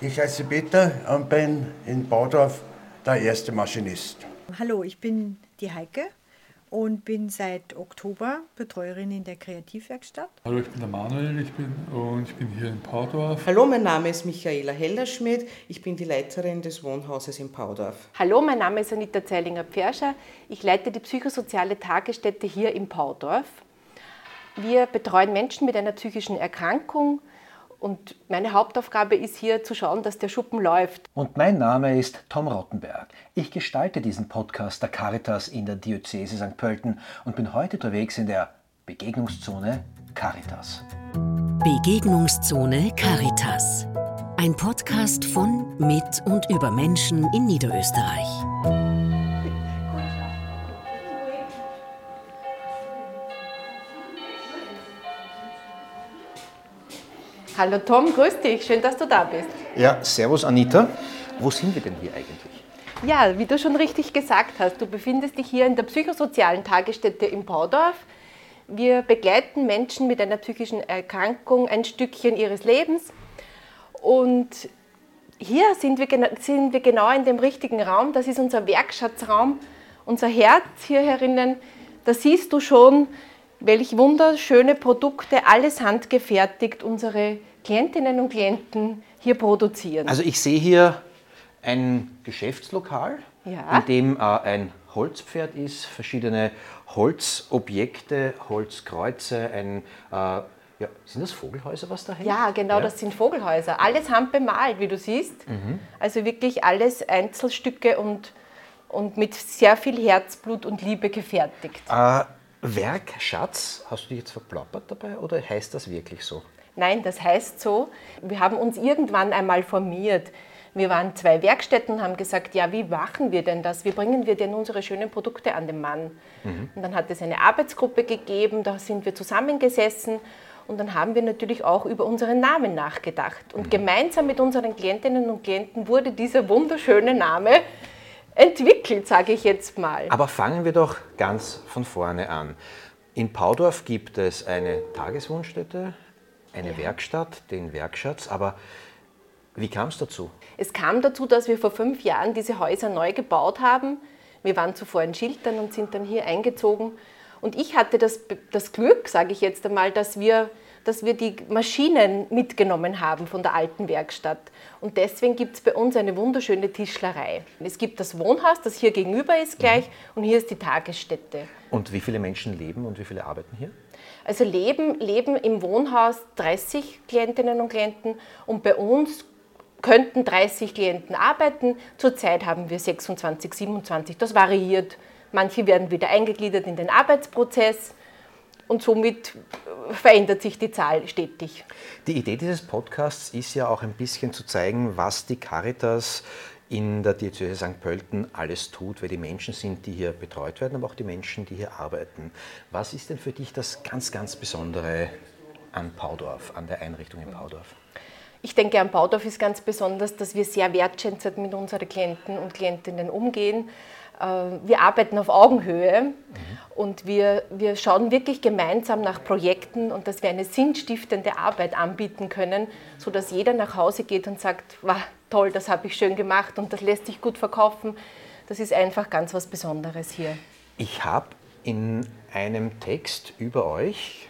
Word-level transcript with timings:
Ich 0.00 0.18
heiße 0.18 0.44
Peter 0.44 0.90
und 1.14 1.28
bin 1.28 1.72
in 1.86 2.08
Baudorf 2.08 2.62
der 3.06 3.22
erste 3.22 3.52
Maschinist. 3.52 4.26
Hallo, 4.58 4.82
ich 4.82 4.98
bin 4.98 5.38
die 5.60 5.70
Heike 5.70 6.02
und 6.68 7.04
bin 7.04 7.28
seit 7.28 7.76
Oktober 7.76 8.40
Betreuerin 8.56 9.12
in 9.12 9.22
der 9.22 9.36
Kreativwerkstatt. 9.36 10.28
Hallo, 10.44 10.58
ich 10.58 10.68
bin 10.68 10.80
der 10.80 10.88
Manuel 10.88 11.38
ich 11.40 11.52
bin, 11.52 11.72
und 11.92 12.28
ich 12.28 12.34
bin 12.34 12.48
hier 12.48 12.70
in 12.70 12.80
Paudorf. 12.80 13.46
Hallo, 13.46 13.66
mein 13.66 13.84
Name 13.84 14.08
ist 14.08 14.26
Michaela 14.26 14.72
Hellerschmidt. 14.72 15.48
Ich 15.68 15.80
bin 15.80 15.96
die 15.96 16.04
Leiterin 16.04 16.60
des 16.60 16.82
Wohnhauses 16.82 17.38
in 17.38 17.52
Paudorf. 17.52 18.08
Hallo, 18.18 18.42
mein 18.42 18.58
Name 18.58 18.80
ist 18.80 18.92
Anita 18.92 19.24
Zeilinger-Pferscher. 19.24 20.16
Ich 20.48 20.64
leite 20.64 20.90
die 20.90 21.00
psychosoziale 21.00 21.78
Tagesstätte 21.78 22.48
hier 22.48 22.74
in 22.74 22.88
Paudorf. 22.88 23.46
Wir 24.56 24.86
betreuen 24.86 25.32
Menschen 25.32 25.66
mit 25.66 25.76
einer 25.76 25.92
psychischen 25.92 26.36
Erkrankung, 26.36 27.20
und 27.84 28.16
meine 28.30 28.54
Hauptaufgabe 28.54 29.14
ist 29.14 29.36
hier 29.36 29.62
zu 29.62 29.74
schauen, 29.74 30.02
dass 30.02 30.16
der 30.16 30.30
Schuppen 30.30 30.58
läuft. 30.58 31.10
Und 31.12 31.36
mein 31.36 31.58
Name 31.58 31.98
ist 31.98 32.18
Tom 32.30 32.48
Rottenberg. 32.48 33.08
Ich 33.34 33.50
gestalte 33.50 34.00
diesen 34.00 34.26
Podcast 34.26 34.80
der 34.80 34.88
Caritas 34.88 35.48
in 35.48 35.66
der 35.66 35.76
Diözese 35.76 36.38
St. 36.38 36.56
Pölten 36.56 36.98
und 37.26 37.36
bin 37.36 37.52
heute 37.52 37.76
unterwegs 37.76 38.16
in 38.16 38.26
der 38.26 38.54
Begegnungszone 38.86 39.84
Caritas. 40.14 40.82
Begegnungszone 41.62 42.90
Caritas. 42.96 43.86
Ein 44.38 44.56
Podcast 44.56 45.26
von, 45.26 45.76
mit 45.76 46.22
und 46.24 46.48
über 46.48 46.70
Menschen 46.70 47.28
in 47.34 47.44
Niederösterreich. 47.44 48.93
Hallo 57.56 57.78
Tom, 57.78 58.12
grüß 58.12 58.40
dich, 58.40 58.64
schön, 58.64 58.82
dass 58.82 58.96
du 58.96 59.06
da 59.06 59.22
bist. 59.22 59.46
Ja, 59.76 60.02
servus 60.02 60.44
Anita. 60.44 60.88
Wo 61.38 61.52
sind 61.52 61.72
wir 61.72 61.80
denn 61.80 61.94
hier 62.00 62.10
eigentlich? 62.12 62.40
Ja, 63.06 63.38
wie 63.38 63.46
du 63.46 63.60
schon 63.60 63.76
richtig 63.76 64.12
gesagt 64.12 64.54
hast, 64.58 64.80
du 64.80 64.86
befindest 64.86 65.38
dich 65.38 65.46
hier 65.46 65.64
in 65.64 65.76
der 65.76 65.84
psychosozialen 65.84 66.64
Tagesstätte 66.64 67.26
in 67.26 67.46
Paudorf. 67.46 67.94
Wir 68.66 69.02
begleiten 69.02 69.66
Menschen 69.66 70.08
mit 70.08 70.20
einer 70.20 70.36
psychischen 70.38 70.80
Erkrankung 70.80 71.68
ein 71.68 71.84
Stückchen 71.84 72.36
ihres 72.36 72.64
Lebens. 72.64 73.12
Und 74.02 74.68
hier 75.38 75.76
sind 75.78 76.00
wir, 76.00 76.08
sind 76.40 76.72
wir 76.72 76.80
genau 76.80 77.08
in 77.12 77.24
dem 77.24 77.38
richtigen 77.38 77.80
Raum. 77.80 78.12
Das 78.12 78.26
ist 78.26 78.40
unser 78.40 78.66
Werkschatzraum, 78.66 79.60
unser 80.06 80.26
Herz 80.26 80.64
hier 80.88 81.02
herinnen. 81.02 81.54
Da 82.04 82.14
siehst 82.14 82.52
du 82.52 82.58
schon, 82.58 83.06
welch 83.60 83.96
wunderschöne 83.96 84.74
Produkte, 84.74 85.46
alles 85.46 85.80
handgefertigt, 85.80 86.82
unsere 86.82 87.38
Klientinnen 87.64 88.20
und 88.20 88.28
Klienten 88.28 89.02
hier 89.18 89.34
produzieren. 89.34 90.08
Also 90.08 90.22
ich 90.22 90.40
sehe 90.40 90.58
hier 90.58 91.02
ein 91.62 92.18
Geschäftslokal, 92.22 93.18
ja. 93.44 93.78
in 93.78 93.86
dem 93.86 94.16
äh, 94.16 94.20
ein 94.20 94.72
Holzpferd 94.94 95.56
ist, 95.56 95.86
verschiedene 95.86 96.52
Holzobjekte, 96.88 98.34
Holzkreuze, 98.48 99.50
ein 99.50 99.82
äh, 100.12 100.42
ja, 100.80 100.88
sind 101.04 101.22
das 101.22 101.32
Vogelhäuser, 101.32 101.88
was 101.88 102.04
da 102.04 102.14
hängt? 102.14 102.28
Ja, 102.28 102.50
genau, 102.50 102.76
ja. 102.76 102.80
das 102.80 102.98
sind 102.98 103.14
Vogelhäuser. 103.14 103.80
Alles 103.80 104.10
handbemalt, 104.10 104.80
wie 104.80 104.88
du 104.88 104.98
siehst. 104.98 105.48
Mhm. 105.48 105.78
Also 106.00 106.24
wirklich 106.24 106.64
alles 106.64 107.08
Einzelstücke 107.08 107.98
und, 107.98 108.32
und 108.88 109.16
mit 109.16 109.34
sehr 109.34 109.76
viel 109.76 110.00
Herzblut 110.04 110.66
und 110.66 110.82
Liebe 110.82 111.10
gefertigt. 111.10 111.80
Äh, 111.88 112.24
Werkschatz, 112.60 113.84
hast 113.88 114.04
du 114.04 114.08
dich 114.08 114.18
jetzt 114.18 114.32
verplappert 114.32 114.84
dabei 114.88 115.16
oder 115.18 115.40
heißt 115.40 115.74
das 115.74 115.88
wirklich 115.88 116.24
so? 116.24 116.42
Nein, 116.76 117.02
das 117.02 117.22
heißt 117.22 117.60
so. 117.60 117.88
Wir 118.22 118.40
haben 118.40 118.56
uns 118.56 118.76
irgendwann 118.76 119.32
einmal 119.32 119.62
formiert. 119.62 120.30
Wir 120.74 120.90
waren 120.90 121.14
zwei 121.14 121.40
Werkstätten 121.40 121.94
und 121.94 122.02
haben 122.02 122.16
gesagt, 122.16 122.54
ja, 122.54 122.72
wie 122.72 122.82
machen 122.82 123.30
wir 123.30 123.42
denn 123.42 123.62
das? 123.62 123.84
Wie 123.84 123.92
bringen 123.92 124.26
wir 124.26 124.34
denn 124.34 124.54
unsere 124.54 124.82
schönen 124.82 125.08
Produkte 125.08 125.54
an 125.54 125.68
den 125.68 125.80
Mann? 125.80 126.10
Mhm. 126.42 126.68
Und 126.74 126.82
dann 126.82 126.96
hat 126.96 127.08
es 127.10 127.22
eine 127.22 127.40
Arbeitsgruppe 127.40 128.02
gegeben, 128.02 128.64
da 128.64 128.78
sind 128.80 129.04
wir 129.04 129.14
zusammengesessen 129.14 130.18
und 130.66 130.78
dann 130.78 130.94
haben 130.94 131.14
wir 131.14 131.22
natürlich 131.22 131.62
auch 131.62 131.86
über 131.86 132.04
unseren 132.04 132.40
Namen 132.40 132.74
nachgedacht. 132.74 133.54
Und 133.54 133.66
mhm. 133.66 133.70
gemeinsam 133.70 134.26
mit 134.26 134.40
unseren 134.40 134.74
Klientinnen 134.74 135.30
und 135.30 135.44
Klienten 135.44 135.86
wurde 135.86 136.10
dieser 136.10 136.48
wunderschöne 136.48 137.14
Name 137.14 137.60
entwickelt, 138.34 139.06
sage 139.06 139.32
ich 139.32 139.44
jetzt 139.44 139.78
mal. 139.78 140.06
Aber 140.08 140.26
fangen 140.26 140.64
wir 140.64 140.72
doch 140.72 140.96
ganz 141.16 141.62
von 141.66 141.84
vorne 141.84 142.28
an. 142.28 142.56
In 143.14 143.32
Paudorf 143.32 143.84
gibt 143.84 144.18
es 144.18 144.44
eine 144.44 144.82
Tageswohnstätte, 144.92 145.94
eine 146.54 146.72
ja. 146.72 146.78
Werkstatt, 146.78 147.42
den 147.50 147.72
Werkschatz, 147.72 148.28
aber 148.28 148.56
wie 149.56 149.68
kam 149.68 149.88
es 149.88 149.98
dazu? 149.98 150.30
Es 150.56 150.72
kam 150.72 151.00
dazu, 151.02 151.26
dass 151.26 151.48
wir 151.48 151.58
vor 151.58 151.70
fünf 151.70 152.02
Jahren 152.02 152.34
diese 152.34 152.58
Häuser 152.58 152.88
neu 152.88 153.12
gebaut 153.12 153.60
haben. 153.60 153.98
Wir 154.42 154.56
waren 154.56 154.74
zuvor 154.74 155.02
in 155.02 155.14
Schiltern 155.14 155.58
und 155.58 155.72
sind 155.72 155.94
dann 155.94 156.04
hier 156.04 156.26
eingezogen. 156.26 156.92
Und 157.40 157.56
ich 157.56 157.76
hatte 157.76 157.98
das, 157.98 158.20
das 158.50 158.72
Glück, 158.72 159.08
sage 159.08 159.32
ich 159.32 159.40
jetzt 159.40 159.64
einmal, 159.66 159.92
dass 159.92 160.18
wir 160.18 160.50
dass 160.84 161.04
wir 161.04 161.14
die 161.14 161.36
Maschinen 161.48 162.26
mitgenommen 162.30 163.00
haben 163.00 163.26
von 163.26 163.42
der 163.42 163.54
alten 163.54 163.88
Werkstatt. 163.88 164.38
Und 164.80 164.96
deswegen 164.96 165.34
gibt 165.34 165.54
es 165.56 165.60
bei 165.60 165.74
uns 165.74 165.96
eine 165.96 166.16
wunderschöne 166.16 166.72
Tischlerei. 166.72 167.42
Es 167.60 167.78
gibt 167.78 168.00
das 168.00 168.18
Wohnhaus, 168.18 168.60
das 168.62 168.76
hier 168.76 168.92
gegenüber 168.92 169.40
ist 169.42 169.58
gleich, 169.58 169.86
mhm. 169.86 169.92
und 170.16 170.24
hier 170.24 170.38
ist 170.38 170.50
die 170.50 170.56
Tagesstätte. 170.56 171.48
Und 171.70 171.92
wie 171.92 172.00
viele 172.00 172.18
Menschen 172.18 172.56
leben 172.58 172.86
und 172.86 172.98
wie 172.98 173.04
viele 173.04 173.24
arbeiten 173.24 173.56
hier? 173.56 173.70
Also 174.24 174.44
leben, 174.44 174.98
leben 175.00 175.36
im 175.36 175.62
Wohnhaus 175.62 176.16
30 176.36 177.00
Klientinnen 177.06 177.60
und 177.60 177.68
Klienten 177.68 178.14
und 178.46 178.62
bei 178.62 178.74
uns 178.74 179.24
könnten 179.82 180.24
30 180.24 180.74
Klienten 180.74 181.14
arbeiten. 181.14 181.76
Zurzeit 181.98 182.46
haben 182.46 182.70
wir 182.70 182.78
26, 182.78 183.52
27. 183.52 184.16
Das 184.16 184.34
variiert. 184.34 184.96
Manche 185.30 185.66
werden 185.66 185.90
wieder 185.90 186.08
eingegliedert 186.08 186.66
in 186.66 186.76
den 186.76 186.88
Arbeitsprozess 186.88 187.94
und 188.66 188.82
somit 188.82 189.34
verändert 189.90 190.40
sich 190.40 190.58
die 190.58 190.70
Zahl 190.70 191.06
stetig. 191.06 191.64
Die 192.06 192.16
Idee 192.16 192.36
dieses 192.36 192.62
Podcasts 192.62 193.34
ist 193.34 193.54
ja 193.54 193.68
auch 193.68 193.82
ein 193.82 193.92
bisschen 193.92 194.32
zu 194.32 194.46
zeigen, 194.46 194.96
was 194.96 195.26
die 195.26 195.36
Caritas 195.36 196.24
in 196.68 197.02
der 197.02 197.14
Diözese 197.14 197.56
St. 197.56 197.80
Pölten 197.80 198.28
alles 198.32 198.70
tut, 198.70 199.02
wer 199.02 199.08
die 199.08 199.16
Menschen 199.16 199.54
sind, 199.54 199.86
die 199.86 199.92
hier 199.92 200.12
betreut 200.12 200.60
werden, 200.60 200.76
aber 200.76 200.86
auch 200.86 200.94
die 200.94 201.04
Menschen, 201.04 201.44
die 201.44 201.56
hier 201.56 201.72
arbeiten. 201.72 202.30
Was 202.70 202.94
ist 202.94 203.10
denn 203.10 203.18
für 203.18 203.32
dich 203.32 203.52
das 203.52 203.82
ganz, 203.82 204.10
ganz 204.10 204.36
Besondere 204.36 205.10
an 205.72 205.92
Paudorf, 205.94 206.52
an 206.56 206.66
der 206.66 206.80
Einrichtung 206.80 207.20
in 207.22 207.30
Paudorf? 207.30 207.74
Ich 208.42 208.54
denke, 208.54 208.78
an 208.78 208.90
Paudorf 208.90 209.24
ist 209.24 209.38
ganz 209.38 209.62
besonders, 209.62 210.16
dass 210.16 210.34
wir 210.34 210.44
sehr 210.44 210.72
wertschätzend 210.72 211.38
mit 211.38 211.54
unseren 211.54 211.88
Klienten 211.88 212.38
und 212.38 212.52
Klientinnen 212.52 213.08
umgehen. 213.08 213.70
Äh, 214.20 214.24
wir 214.66 214.80
arbeiten 214.80 215.18
auf 215.18 215.28
Augenhöhe 215.28 216.02
mhm. 216.02 216.14
und 216.74 217.06
wir, 217.06 217.42
wir 217.50 217.76
schauen 217.76 218.10
wirklich 218.10 218.40
gemeinsam 218.40 219.00
nach 219.00 219.22
Projekten 219.22 219.92
und 219.92 220.06
dass 220.08 220.22
wir 220.22 220.30
eine 220.30 220.44
sinnstiftende 220.44 221.38
Arbeit 221.38 221.76
anbieten 221.76 222.28
können, 222.28 222.68
sodass 222.98 223.30
jeder 223.30 223.52
nach 223.52 223.76
Hause 223.76 224.04
geht 224.04 224.26
und 224.26 224.40
sagt, 224.40 224.76
wow, 224.82 224.96
toll, 225.30 225.50
das 225.50 225.68
habe 225.68 225.86
ich 225.86 225.96
schön 225.96 226.16
gemacht 226.16 226.58
und 226.58 226.72
das 226.72 226.80
lässt 226.80 227.06
sich 227.06 227.20
gut 227.20 227.38
verkaufen. 227.38 227.96
Das 228.46 228.60
ist 228.60 228.72
einfach 228.72 229.10
ganz 229.10 229.32
was 229.34 229.46
Besonderes 229.46 230.10
hier. 230.10 230.36
Ich 230.76 231.04
habe 231.04 231.26
in 231.62 232.06
einem 232.32 232.78
Text 232.80 233.32
über 233.38 233.66
euch 233.66 234.28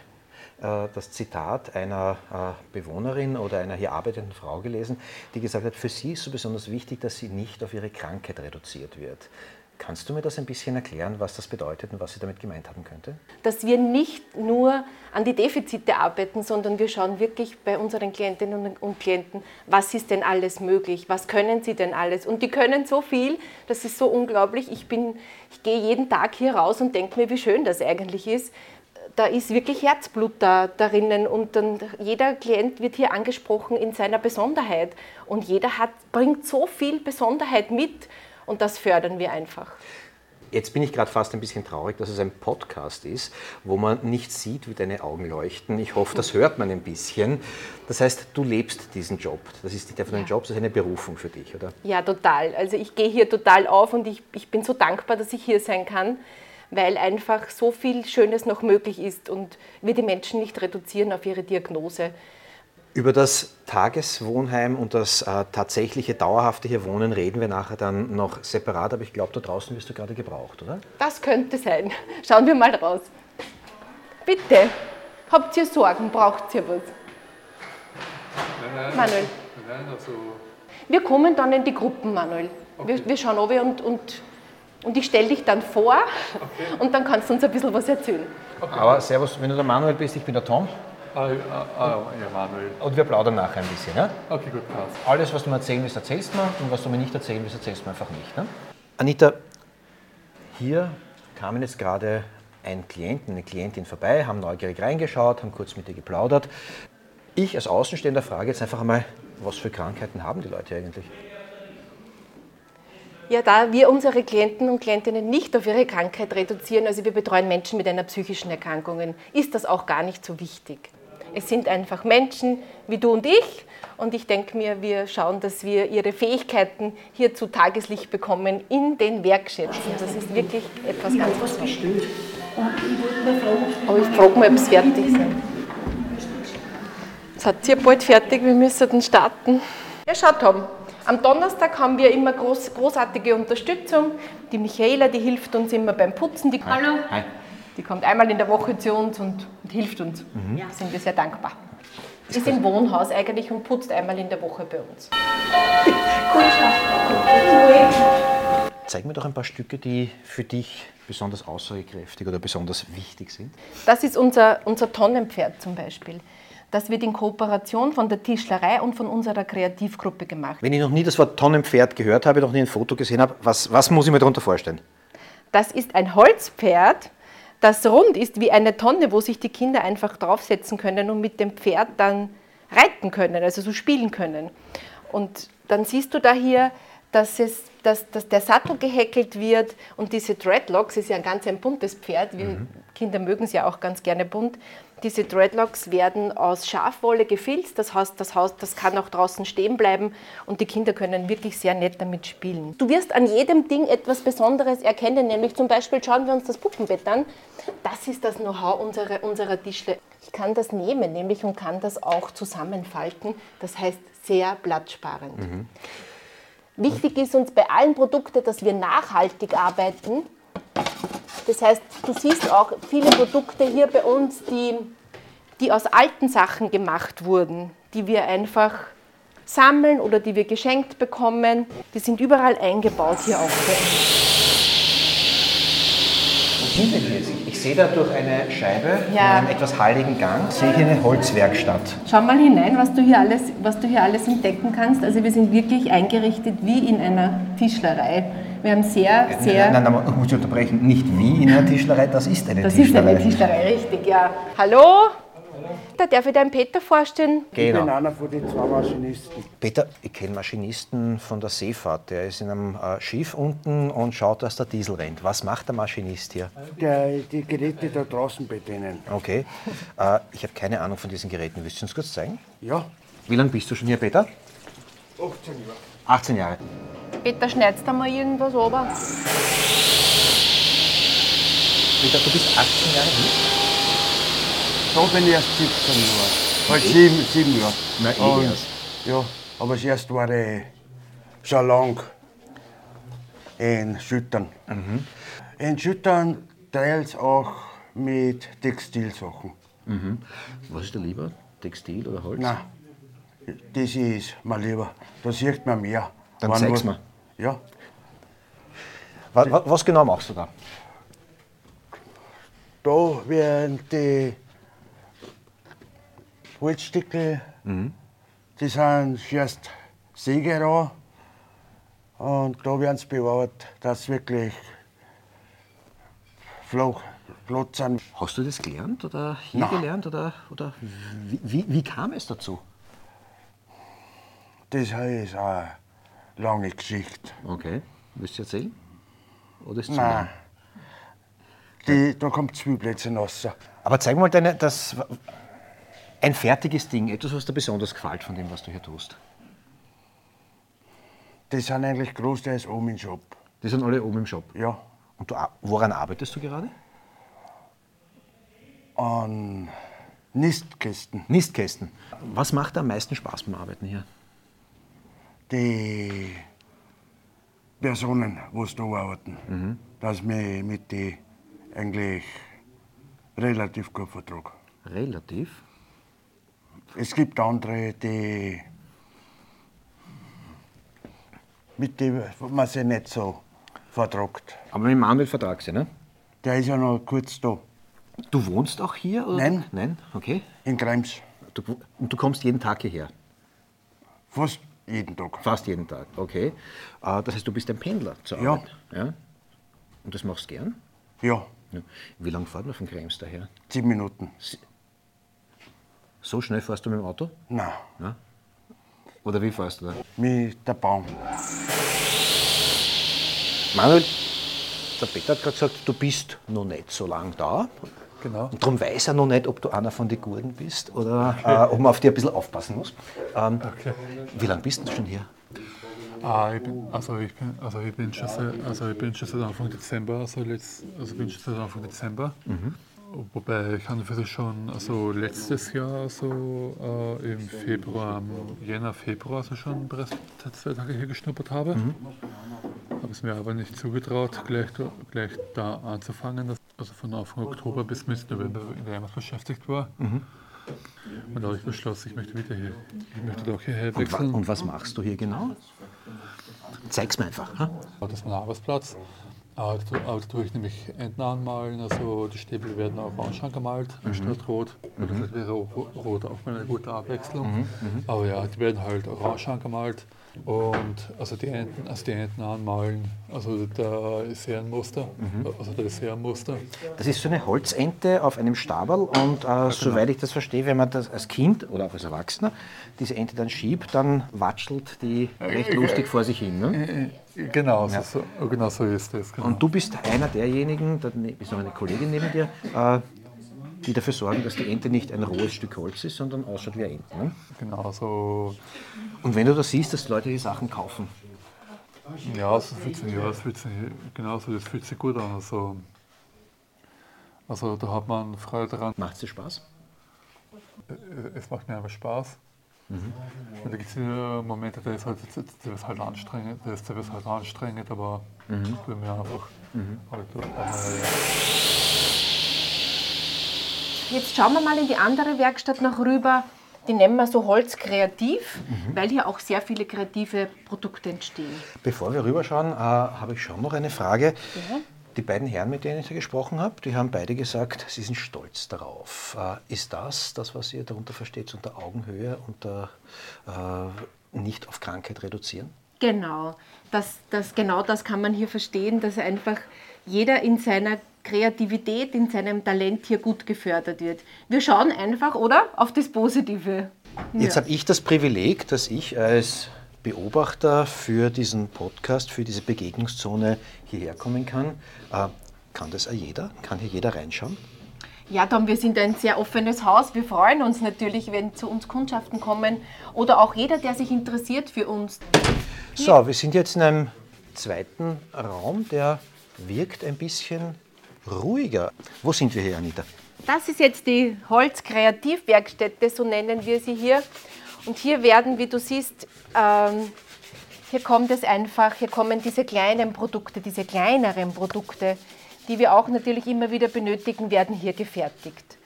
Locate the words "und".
11.91-11.99, 18.79-18.99, 22.25-22.41, 26.79-26.95, 31.27-31.55, 35.25-35.45, 38.45-38.61, 53.93-54.07, 59.29-59.57, 64.77-64.93, 83.61-83.81, 83.81-84.21, 84.85-84.95, 86.79-86.93, 92.81-92.97, 96.59-96.69, 114.69-114.81, 123.11-123.25, 123.97-124.13, 132.55-132.71, 149.19-149.45, 149.63-149.71, 153.51-153.63, 168.81-168.95, 181.09-181.21, 185.11-185.49, 189.95-190.11, 200.45-200.61, 211.43-211.55, 263.91-264.13, 288.19-288.43, 322.17-322.65, 355.17-355.29, 391.99-392.13, 400.05-400.13, 418.51-418.59, 449.97-450.21, 453.89-453.95, 454.33-454.47, 470.43-470.95, 478.97-479.45, 489.47-489.61, 499.23-499.35, 512.87-513.71, 587.85-587.97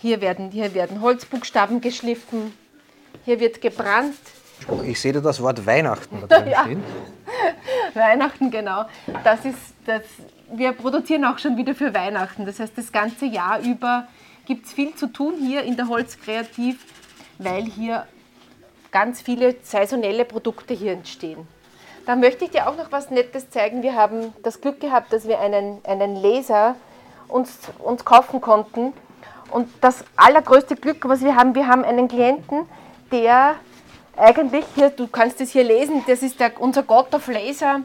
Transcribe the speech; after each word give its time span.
Hier 0.00 0.20
werden, 0.20 0.50
hier 0.50 0.74
werden 0.74 1.00
Holzbuchstaben 1.00 1.80
geschliffen, 1.80 2.52
hier 3.24 3.40
wird 3.40 3.60
gebrannt, 3.60 4.14
Ich 4.84 5.00
sehe 5.00 5.12
da 5.12 5.20
das 5.20 5.40
Wort 5.40 5.64
Weihnachten 5.66 6.22
da 6.26 6.26
drin 6.40 6.50
Ja. 6.50 6.62
stehen. 6.62 6.82
Weihnachten, 7.94 8.50
genau. 8.50 8.84
Das 9.24 9.44
ist, 9.44 9.58
das, 9.86 10.02
wir 10.52 10.72
produzieren 10.72 11.24
auch 11.24 11.38
schon 11.38 11.56
wieder 11.56 11.74
für 11.74 11.94
Weihnachten. 11.94 12.44
Das 12.46 12.58
heißt, 12.58 12.72
das 12.76 12.90
ganze 12.90 13.26
Jahr 13.26 13.60
über 13.60 14.08
gibt 14.46 14.66
es 14.66 14.72
viel 14.72 14.94
zu 14.94 15.06
tun 15.08 15.34
hier 15.38 15.62
in 15.62 15.76
der 15.76 15.88
Holzkreativ, 15.88 16.84
weil 17.38 17.64
hier 17.66 18.06
ganz 18.90 19.20
viele 19.20 19.56
saisonelle 19.62 20.24
Produkte 20.24 20.74
hier 20.74 20.92
entstehen. 20.92 21.46
Da 22.06 22.16
möchte 22.16 22.46
ich 22.46 22.50
dir 22.52 22.68
auch 22.68 22.76
noch 22.76 22.90
was 22.90 23.10
Nettes 23.10 23.50
zeigen. 23.50 23.82
Wir 23.82 23.94
haben 23.94 24.32
das 24.42 24.60
Glück 24.60 24.80
gehabt, 24.80 25.12
dass 25.12 25.28
wir 25.28 25.40
einen, 25.40 25.84
einen 25.84 26.16
Laser 26.16 26.74
uns, 27.28 27.58
uns 27.78 28.04
kaufen 28.04 28.40
konnten. 28.40 28.94
Und 29.50 29.68
das 29.80 30.04
allergrößte 30.16 30.76
Glück, 30.76 31.06
was 31.08 31.22
wir 31.22 31.36
haben, 31.36 31.54
wir 31.54 31.66
haben 31.66 31.84
einen 31.84 32.08
Klienten, 32.08 32.66
der 33.12 33.56
eigentlich, 34.16 34.64
hier, 34.74 34.90
du 34.90 35.06
kannst 35.06 35.40
es 35.40 35.52
hier 35.52 35.64
lesen, 35.64 36.02
das 36.06 36.22
ist 36.22 36.40
der, 36.40 36.60
unser 36.60 36.82
God 36.82 37.14
of 37.14 37.28
Laser, 37.28 37.82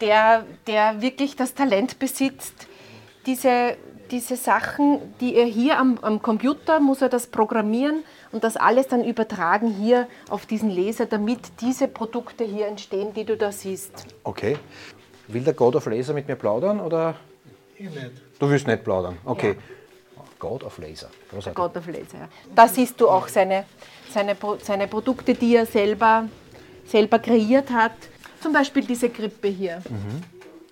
der, 0.00 0.44
der 0.66 1.00
wirklich 1.00 1.36
das 1.36 1.54
Talent 1.54 1.98
besitzt, 1.98 2.66
diese, 3.26 3.76
diese 4.10 4.36
Sachen, 4.36 5.00
die 5.20 5.34
er 5.34 5.46
hier 5.46 5.78
am, 5.78 5.98
am 6.02 6.20
Computer, 6.20 6.80
muss 6.80 7.02
er 7.02 7.08
das 7.08 7.26
programmieren 7.26 8.02
und 8.32 8.44
das 8.44 8.56
alles 8.56 8.88
dann 8.88 9.04
übertragen 9.04 9.72
hier 9.72 10.08
auf 10.28 10.46
diesen 10.46 10.70
Laser, 10.70 11.06
damit 11.06 11.40
diese 11.60 11.88
Produkte 11.88 12.44
hier 12.44 12.66
entstehen, 12.66 13.14
die 13.14 13.24
du 13.24 13.36
da 13.36 13.52
siehst. 13.52 14.06
Okay. 14.24 14.56
Will 15.28 15.42
der 15.42 15.54
God 15.54 15.76
of 15.76 15.86
Laser 15.86 16.12
mit 16.12 16.26
mir 16.26 16.36
plaudern 16.36 16.80
oder? 16.80 17.14
Ich 17.76 17.88
nicht. 17.88 18.10
Du 18.38 18.48
willst 18.48 18.66
nicht 18.66 18.84
plaudern, 18.84 19.18
okay. 19.24 19.56
God 20.38 20.64
of 20.64 20.78
Laser. 20.78 21.10
Großartig. 21.30 21.54
God 21.54 21.76
of 21.76 21.86
Laser. 21.86 22.18
Ja. 22.18 22.28
Da 22.54 22.66
siehst 22.66 23.00
du 23.00 23.08
auch 23.08 23.28
seine, 23.28 23.64
seine, 24.10 24.36
seine 24.62 24.88
Produkte, 24.88 25.34
die 25.34 25.54
er 25.54 25.66
selber, 25.66 26.28
selber 26.86 27.18
kreiert 27.18 27.70
hat. 27.70 27.92
Zum 28.40 28.52
Beispiel 28.52 28.84
diese 28.84 29.10
Krippe 29.10 29.48
hier. 29.48 29.82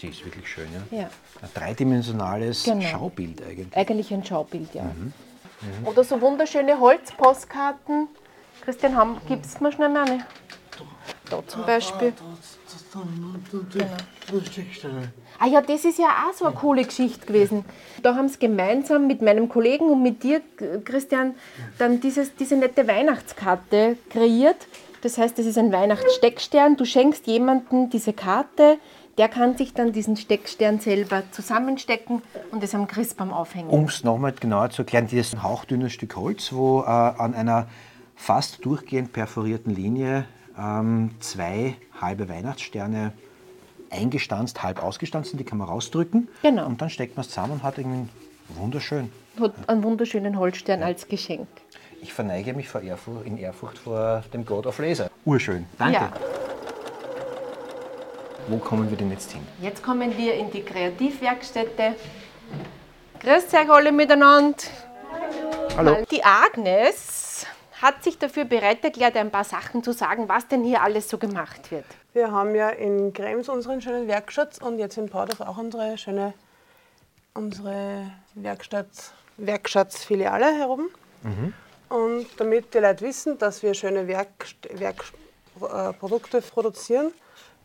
Die 0.00 0.08
ist 0.08 0.24
wirklich 0.24 0.48
schön, 0.48 0.68
ja. 0.90 1.00
Ja. 1.00 1.10
Ein 1.40 1.48
dreidimensionales 1.54 2.64
Genau. 2.64 2.86
Schaubild 2.86 3.42
eigentlich. 3.42 3.76
Eigentlich 3.76 4.12
ein 4.12 4.24
Schaubild, 4.24 4.74
ja. 4.74 4.84
Mhm. 4.84 5.12
Oder 5.84 6.04
so 6.04 6.20
wunderschöne 6.20 6.78
Holzpostkarten. 6.78 8.08
Christian, 8.60 9.20
gibst 9.26 9.58
du 9.58 9.64
mir 9.64 9.72
schnell 9.72 9.88
mal 9.88 10.04
eine? 10.08 10.24
Da 11.30 11.42
zum 11.46 11.64
Beispiel. 11.66 12.12
Ah 15.38 15.46
ja, 15.46 15.60
das 15.60 15.84
ist 15.84 15.98
ja 15.98 16.26
auch 16.28 16.34
so 16.34 16.46
eine 16.46 16.54
coole 16.54 16.84
Geschichte 16.84 17.26
gewesen. 17.26 17.64
Da 18.02 18.14
haben 18.14 18.28
sie 18.28 18.38
gemeinsam 18.38 19.06
mit 19.06 19.20
meinem 19.22 19.48
Kollegen 19.48 19.90
und 19.90 20.02
mit 20.02 20.22
dir, 20.22 20.40
Christian, 20.84 21.34
dann 21.78 22.00
dieses, 22.00 22.34
diese 22.34 22.56
nette 22.56 22.86
Weihnachtskarte 22.86 23.96
kreiert. 24.10 24.56
Das 25.02 25.18
heißt, 25.18 25.38
das 25.38 25.46
ist 25.46 25.58
ein 25.58 25.70
Weihnachtssteckstern. 25.70 26.76
Du 26.76 26.84
schenkst 26.84 27.26
jemandem 27.26 27.90
diese 27.90 28.12
Karte, 28.12 28.78
der 29.18 29.28
kann 29.28 29.56
sich 29.56 29.74
dann 29.74 29.92
diesen 29.92 30.16
Steckstern 30.16 30.78
selber 30.78 31.24
zusammenstecken 31.32 32.22
und 32.52 32.62
es 32.62 32.74
am 32.74 32.86
Christbaum 32.86 33.32
aufhängen. 33.32 33.68
Um 33.68 33.84
es 33.84 34.04
nochmal 34.04 34.32
genauer 34.32 34.70
zu 34.70 34.82
erklären, 34.82 35.08
dieses 35.08 35.34
ein 35.34 35.42
hauchdünnes 35.42 35.92
Stück 35.92 36.16
Holz, 36.16 36.52
wo 36.52 36.82
äh, 36.82 36.86
an 36.86 37.34
einer 37.34 37.66
fast 38.14 38.64
durchgehend 38.64 39.12
perforierten 39.12 39.74
Linie 39.74 40.24
ähm, 40.56 41.10
zwei 41.20 41.74
halbe 42.00 42.28
Weihnachtssterne 42.28 43.12
eingestanzt, 43.90 44.62
halb 44.62 44.82
ausgestanzt 44.82 45.30
sind, 45.30 45.38
die 45.38 45.44
kann 45.44 45.58
man 45.58 45.68
rausdrücken. 45.68 46.28
Genau. 46.42 46.66
Und 46.66 46.80
dann 46.80 46.90
steckt 46.90 47.16
man 47.16 47.24
es 47.24 47.30
zusammen 47.30 47.54
und 47.54 47.62
hat 47.62 47.78
irgendwie 47.78 48.08
wunderschön. 48.48 49.10
Hat 49.40 49.52
einen 49.68 49.82
wunderschönen 49.82 50.38
Holzstern 50.38 50.82
als 50.82 51.08
Geschenk. 51.08 51.48
Ich 52.00 52.12
verneige 52.12 52.54
mich 52.54 52.68
vor 52.68 52.82
Ehrfurcht, 52.82 53.26
in 53.26 53.38
Ehrfurcht 53.38 53.78
vor 53.78 54.22
dem 54.32 54.44
God 54.44 54.66
of 54.66 54.78
Laser. 54.78 55.10
Urschön. 55.24 55.66
Danke. 55.78 55.98
Ja. 55.98 56.12
Wo 58.48 58.56
kommen 58.56 58.88
wir 58.88 58.96
denn 58.96 59.10
jetzt 59.10 59.32
hin? 59.32 59.46
Jetzt 59.60 59.82
kommen 59.82 60.16
wir 60.16 60.34
in 60.34 60.50
die 60.50 60.62
Kreativwerkstätte. 60.62 61.94
Grüß 63.20 63.52
euch 63.52 63.70
alle 63.70 63.92
miteinander. 63.92 64.56
Hallo. 65.76 65.96
Die 66.10 66.24
Agnes 66.24 67.46
hat 67.82 68.02
sich 68.02 68.18
dafür 68.18 68.44
bereit 68.44 68.82
erklärt, 68.82 69.16
ein 69.16 69.30
paar 69.30 69.44
Sachen 69.44 69.82
zu 69.82 69.92
sagen, 69.92 70.28
was 70.28 70.48
denn 70.48 70.64
hier 70.64 70.82
alles 70.82 71.08
so 71.08 71.18
gemacht 71.18 71.70
wird. 71.70 71.84
Wir 72.14 72.32
haben 72.32 72.54
ja 72.54 72.70
in 72.70 73.12
Krems 73.12 73.48
unseren 73.48 73.82
schönen 73.82 74.08
Werkstatt 74.08 74.62
und 74.62 74.78
jetzt 74.78 74.96
in 74.96 75.08
Paudorf 75.10 75.40
auch 75.40 75.58
unsere 75.58 75.98
schöne 75.98 76.32
unsere 77.34 78.10
Werkstatt, 78.34 78.88
Werkstattsfiliale 79.36 80.46
herum. 80.58 80.88
Und 81.88 82.26
damit 82.38 82.74
die 82.74 82.78
Leute 82.78 83.04
wissen, 83.04 83.38
dass 83.38 83.62
wir 83.62 83.74
schöne 83.74 84.08
Werkst- 84.08 84.68
Werkprodukte 84.72 85.90
äh, 85.90 85.92
Produkte 85.92 86.40
produzieren, 86.40 87.12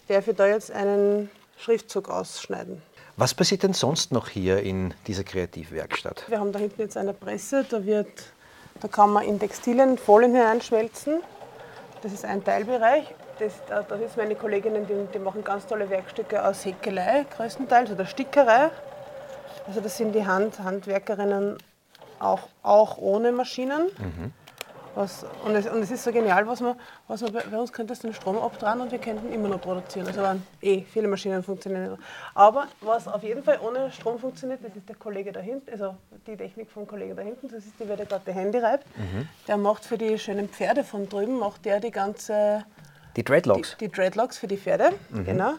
darf 0.08 0.28
ich 0.28 0.36
da 0.36 0.48
jetzt 0.48 0.72
einen 0.72 1.30
Schriftzug 1.58 2.10
ausschneiden. 2.10 2.82
Was 3.16 3.34
passiert 3.34 3.64
denn 3.64 3.74
sonst 3.74 4.12
noch 4.12 4.28
hier 4.28 4.62
in 4.62 4.94
dieser 5.06 5.24
Kreativwerkstatt? 5.24 6.26
Wir 6.28 6.40
haben 6.40 6.52
da 6.52 6.60
hinten 6.60 6.82
jetzt 6.82 6.98
eine 6.98 7.14
Presse, 7.14 7.64
da, 7.70 7.86
wird, 7.86 8.08
da 8.82 8.88
kann 8.88 9.12
man 9.12 9.24
in 9.24 9.40
Textilien 9.40 9.98
Folien 9.98 10.34
hineinschmelzen. 10.34 11.22
Das 12.02 12.12
ist 12.12 12.26
ein 12.26 12.44
Teilbereich. 12.44 13.06
Das, 13.40 13.54
da, 13.68 13.84
da 13.84 13.98
sitzen 13.98 14.16
meine 14.18 14.36
Kolleginnen, 14.36 14.88
die, 14.88 14.94
die 15.14 15.20
machen 15.20 15.44
ganz 15.44 15.66
tolle 15.68 15.90
Werkstücke 15.90 16.44
aus 16.46 16.66
Häkelei 16.66 17.26
größtenteils 17.36 17.92
oder 17.92 18.06
Stickerei. 18.06 18.72
Also 19.68 19.80
das 19.80 19.98
sind 19.98 20.14
die 20.14 20.26
Hand, 20.26 20.60
Handwerkerinnen 20.60 21.58
auch, 22.20 22.48
auch 22.64 22.98
ohne 22.98 23.32
Maschinen. 23.32 23.90
Was, 24.96 25.26
und, 25.44 25.56
es, 25.56 25.66
und 25.68 25.82
es 25.82 25.90
ist 25.90 26.04
so 26.04 26.12
genial, 26.12 26.46
was 26.48 26.62
man, 26.62 26.76
was 27.08 27.22
man 27.22 27.34
bei, 27.34 27.42
bei 27.50 27.58
uns 27.58 27.74
könnte 27.74 27.94
es 27.94 28.00
den 28.00 28.14
Strom 28.14 28.38
abdrehen 28.38 28.80
und 28.80 28.92
wir 28.92 29.00
könnten 29.00 29.34
immer 29.34 29.50
noch 29.50 29.60
produzieren. 29.60 30.06
Also 30.06 30.22
waren 30.22 30.46
eh 30.62 30.84
viele 30.84 31.08
Maschinen 31.08 31.42
funktionieren. 31.42 31.92
nicht. 31.92 32.02
Aber 32.36 32.68
was 32.82 33.08
auf 33.08 33.24
jeden 33.24 33.44
Fall 33.44 33.60
ohne 33.66 33.92
Strom 33.92 34.20
funktioniert, 34.20 34.60
das 34.64 34.76
ist 34.76 34.88
der 34.88 34.96
Kollege 34.96 35.32
da 35.32 35.40
hinten, 35.40 35.72
also 35.72 35.96
die 36.28 36.38
Technik 36.38 36.70
vom 36.70 36.86
Kollegen 36.88 37.16
da 37.16 37.24
hinten, 37.24 37.48
das 37.48 37.66
ist 37.66 37.74
die, 37.80 37.88
wer 37.88 37.98
der 37.98 38.06
gerade 38.06 38.24
die 38.28 38.34
Handy 38.34 38.60
reibt. 38.60 38.86
Der 39.48 39.58
macht 39.58 39.84
für 39.84 39.98
die 39.98 40.20
schönen 40.20 40.48
Pferde 40.48 40.84
von 40.84 41.10
drüben, 41.10 41.40
macht 41.40 41.66
der 41.66 41.80
die 41.80 41.92
ganze 41.92 42.64
Die 43.16 43.24
Dreadlocks. 43.24 43.78
die, 43.80 43.88
die 43.88 43.92
Dreadlocks 43.92 44.38
für 44.38 44.48
die 44.48 44.58
Pferde, 44.58 44.92
genau. 45.26 45.54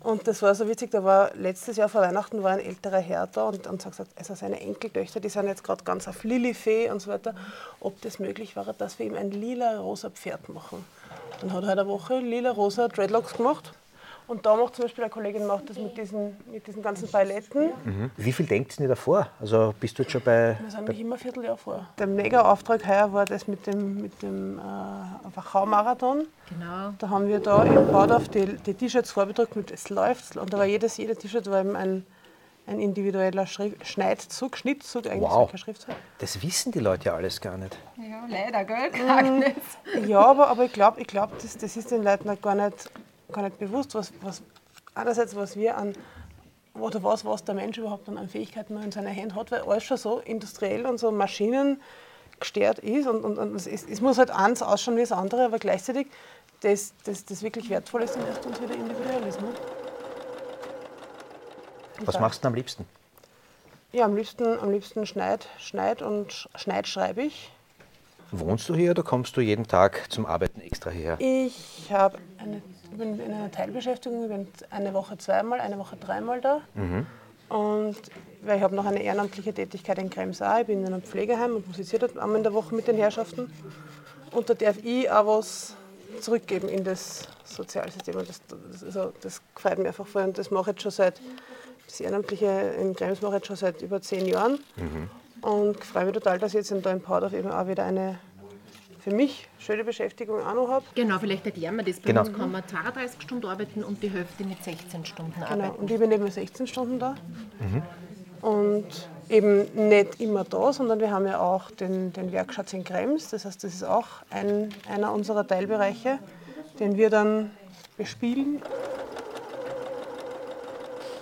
Und 0.00 0.28
das 0.28 0.42
war 0.42 0.54
so 0.54 0.68
witzig, 0.68 0.92
da 0.92 1.02
war 1.02 1.34
letztes 1.34 1.76
Jahr 1.76 1.88
vor 1.88 2.02
Weihnachten 2.02 2.42
war 2.42 2.52
ein 2.52 2.60
älterer 2.60 3.00
Herr 3.00 3.26
da 3.26 3.48
und, 3.48 3.66
und 3.66 3.84
hat 3.84 3.92
gesagt, 3.92 4.12
also 4.16 4.34
seine 4.34 4.60
Enkeltöchter, 4.60 5.18
die 5.18 5.28
sind 5.28 5.46
jetzt 5.48 5.64
gerade 5.64 5.82
ganz 5.82 6.06
auf 6.06 6.22
Lilifee 6.22 6.88
und 6.90 7.00
so 7.00 7.10
weiter, 7.10 7.34
ob 7.80 8.00
das 8.02 8.20
möglich 8.20 8.54
wäre, 8.54 8.74
dass 8.74 8.98
wir 9.00 9.06
ihm 9.06 9.14
ein 9.14 9.32
lila-rosa 9.32 10.10
Pferd 10.10 10.48
machen. 10.48 10.84
Dann 11.40 11.52
hat 11.52 11.64
er 11.64 11.68
halt 11.70 11.78
eine 11.80 11.88
Woche 11.88 12.18
lila-rosa 12.18 12.88
Dreadlocks 12.88 13.34
gemacht. 13.34 13.72
Und 14.28 14.44
da 14.44 14.54
macht 14.56 14.76
zum 14.76 14.84
Beispiel 14.84 15.04
eine 15.04 15.10
Kollegin 15.10 15.46
macht 15.46 15.70
das 15.70 15.78
mit 15.78 15.96
diesen, 15.96 16.36
mit 16.52 16.66
diesen 16.66 16.82
ganzen 16.82 17.10
Paletten. 17.10 17.70
Wie 18.16 18.32
viel 18.32 18.44
denkt 18.46 18.78
ihr 18.78 18.86
davor? 18.86 19.28
Also 19.40 19.74
bist 19.80 19.98
du 19.98 20.02
jetzt 20.02 20.12
schon 20.12 20.20
bei. 20.20 20.56
Wir 20.60 20.70
sind 20.70 20.80
nämlich 20.84 21.00
immer 21.00 21.14
ein 21.16 21.18
Vierteljahr 21.18 21.56
vor. 21.56 21.88
Der 21.98 22.06
Mega-Auftrag 22.06 22.86
heuer 22.86 23.12
war 23.14 23.24
das 23.24 23.48
mit 23.48 23.66
dem, 23.66 24.02
mit 24.02 24.20
dem 24.22 24.58
äh, 24.58 24.62
Wachau-Marathon. 25.34 26.28
Genau. 26.50 26.92
Da 26.98 27.08
haben 27.08 27.26
wir 27.26 27.40
da 27.40 27.64
in 27.64 27.74
Baudorf 27.90 28.28
die, 28.28 28.44
die 28.58 28.74
T-Shirts 28.74 29.10
vorbedruckt 29.12 29.56
mit 29.56 29.70
Es 29.70 29.88
läuft. 29.88 30.36
Und 30.36 30.52
da 30.52 30.58
war 30.58 30.66
jedes, 30.66 30.98
jedes 30.98 31.18
T-Shirt 31.18 31.50
war 31.50 31.60
eben 31.60 31.74
ein, 31.74 32.04
ein 32.66 32.80
individueller 32.80 33.46
Schrift, 33.46 33.86
Schneidzug, 33.86 34.58
Schnittzug, 34.58 35.06
eigentlich 35.06 35.22
Wow. 35.22 35.50
Schriftzug. 35.54 35.94
Das 36.18 36.42
wissen 36.42 36.70
die 36.70 36.80
Leute 36.80 37.06
ja 37.06 37.14
alles 37.14 37.40
gar 37.40 37.56
nicht. 37.56 37.78
Ja, 37.96 38.26
leider, 38.28 38.64
gell, 38.64 39.08
Agnes? 39.08 39.54
Ja, 40.06 40.20
aber, 40.20 40.48
aber 40.48 40.64
ich 40.66 40.72
glaube, 40.74 41.00
ich 41.00 41.06
glaub, 41.06 41.38
das, 41.38 41.56
das 41.56 41.78
ist 41.78 41.90
den 41.90 42.02
Leuten 42.02 42.28
auch 42.28 42.40
gar 42.42 42.54
nicht, 42.54 42.90
gar 43.32 43.42
nicht 43.42 43.58
bewusst, 43.58 43.94
was, 43.94 44.12
was 44.22 44.42
einerseits, 44.94 45.36
was 45.36 45.56
wir 45.56 45.76
an 45.76 45.92
oder 46.74 47.02
was, 47.02 47.24
was 47.24 47.44
der 47.44 47.54
Mensch 47.54 47.78
überhaupt 47.78 48.08
an 48.08 48.28
Fähigkeiten 48.28 48.80
in 48.82 48.92
seiner 48.92 49.14
Hand 49.14 49.34
hat, 49.34 49.50
weil 49.50 49.60
alles 49.62 49.84
schon 49.84 49.96
so 49.96 50.18
industriell 50.20 50.86
und 50.86 50.98
so 50.98 51.10
Maschinen 51.10 51.80
gestört 52.40 52.78
ist 52.78 53.06
und, 53.08 53.24
und, 53.24 53.36
und 53.38 53.54
es, 53.56 53.66
ist- 53.66 53.88
es 53.90 54.00
muss 54.00 54.16
halt 54.18 54.30
eins 54.30 54.62
ausschauen 54.62 54.96
wie 54.96 55.00
das 55.00 55.12
andere, 55.12 55.44
aber 55.44 55.58
gleichzeitig 55.58 56.06
das, 56.60 56.92
das, 57.04 57.24
das 57.24 57.42
wirklich 57.42 57.68
wertvoll 57.70 58.02
ist, 58.02 58.14
dann 58.16 58.26
erst 58.26 58.44
uns 58.46 58.60
wieder 58.60 58.74
Individualismus. 58.74 59.54
Was 62.04 62.20
machst 62.20 62.38
du 62.38 62.42
denn 62.42 62.48
am 62.48 62.54
liebsten? 62.54 62.86
Ja, 63.90 64.04
am 64.04 64.14
liebsten, 64.14 64.58
am 64.60 64.70
liebsten 64.70 65.06
schneid, 65.06 65.48
schneid 65.58 66.02
und 66.02 66.30
sch- 66.32 66.46
schneid 66.56 66.86
schreibe 66.86 67.22
ich. 67.22 67.50
Wohnst 68.30 68.68
du 68.68 68.74
hier 68.74 68.90
oder 68.90 69.02
kommst 69.02 69.36
du 69.36 69.40
jeden 69.40 69.66
Tag 69.66 70.06
zum 70.10 70.26
Arbeiten 70.26 70.60
extra 70.60 70.90
hierher? 70.90 71.16
Ich 71.18 71.90
habe 71.90 72.18
eine, 72.36 72.60
bin 72.92 73.18
in 73.18 73.32
einer 73.32 73.50
Teilbeschäftigung, 73.50 74.24
ich 74.24 74.28
bin 74.28 74.48
eine 74.70 74.92
Woche 74.92 75.16
zweimal, 75.16 75.60
eine 75.60 75.78
Woche 75.78 75.96
dreimal 75.96 76.40
da. 76.40 76.60
Und 77.48 77.96
weil 78.42 78.58
ich 78.58 78.62
habe 78.62 78.74
noch 78.76 78.84
eine 78.84 79.02
ehrenamtliche 79.02 79.54
Tätigkeit 79.54 79.98
in 79.98 80.10
Krems 80.10 80.42
auch. 80.42 80.58
Ich 80.60 80.66
bin 80.66 80.80
in 80.80 80.86
einem 80.86 81.02
Pflegeheim 81.02 81.56
und 81.56 81.66
musiziere 81.66 82.06
dort 82.06 82.18
einmal 82.18 82.36
in 82.36 82.42
der 82.42 82.52
Woche 82.52 82.74
mit 82.74 82.86
den 82.86 82.96
Herrschaften. 82.96 83.50
Und 84.30 84.50
da 84.50 84.54
darf 84.54 84.76
ich 84.84 85.10
auch 85.10 85.26
was 85.26 85.74
zurückgeben 86.20 86.68
in 86.68 86.84
das 86.84 87.26
Sozialsystem. 87.44 88.16
Und 88.16 88.28
das, 88.28 88.42
das, 88.46 88.84
also, 88.84 89.12
das 89.22 89.40
gefällt 89.54 89.78
mir 89.78 89.88
einfach 89.88 90.06
voll. 90.06 90.24
Und 90.24 90.36
das 90.36 90.50
mache 90.50 90.70
ich 90.70 90.74
jetzt 90.74 90.82
schon 90.82 90.92
seit, 90.92 91.20
das 91.86 92.00
Ehrenamtliche 92.00 92.74
in 92.78 92.94
Krems 92.94 93.22
mache 93.22 93.32
ich 93.32 93.38
jetzt 93.38 93.46
schon 93.46 93.56
seit 93.56 93.80
über 93.80 94.02
zehn 94.02 94.26
Jahren. 94.26 94.58
Und 95.42 95.84
freue 95.84 96.04
mich 96.06 96.14
total, 96.14 96.38
dass 96.38 96.50
ich 96.52 96.58
jetzt 96.58 96.70
in 96.70 96.82
in 96.82 97.00
Paudorf 97.00 97.32
eben 97.32 97.50
auch 97.50 97.66
wieder 97.68 97.84
eine 97.84 98.18
für 99.00 99.14
mich 99.14 99.48
schöne 99.58 99.84
Beschäftigung 99.84 100.40
auch 100.44 100.54
noch 100.54 100.68
habe. 100.68 100.84
Genau, 100.94 101.18
vielleicht 101.18 101.46
erklären 101.46 101.76
wir 101.76 101.84
das. 101.84 102.00
Bei 102.00 102.08
Genau. 102.08 102.22
uns 102.22 102.32
kann 102.36 102.50
man 102.50 102.66
32 102.66 103.22
Stunden 103.22 103.46
arbeiten 103.46 103.84
und 103.84 104.02
die 104.02 104.10
Hälfte 104.10 104.44
mit 104.44 104.62
16 104.62 105.04
Stunden 105.06 105.32
Genau. 105.34 105.46
arbeiten. 105.46 105.76
Und 105.80 105.90
ich 105.90 105.98
bin 105.98 106.10
eben 106.10 106.30
16 106.30 106.66
Stunden 106.66 106.98
da. 106.98 107.14
Und 108.42 109.08
eben 109.28 109.88
nicht 109.88 110.20
immer 110.20 110.44
da, 110.44 110.72
sondern 110.72 111.00
wir 111.00 111.10
haben 111.10 111.26
ja 111.26 111.40
auch 111.40 111.70
den, 111.70 112.12
den 112.12 112.32
Werkschatz 112.32 112.72
in 112.72 112.84
Krems. 112.84 113.30
Das 113.30 113.44
heißt, 113.44 113.62
das 113.64 113.74
ist 113.74 113.84
auch 113.84 114.06
ein, 114.30 114.70
einer 114.90 115.12
unserer 115.12 115.46
Teilbereiche, 115.46 116.18
den 116.78 116.96
wir 116.96 117.10
dann 117.10 117.50
bespielen. 117.96 118.62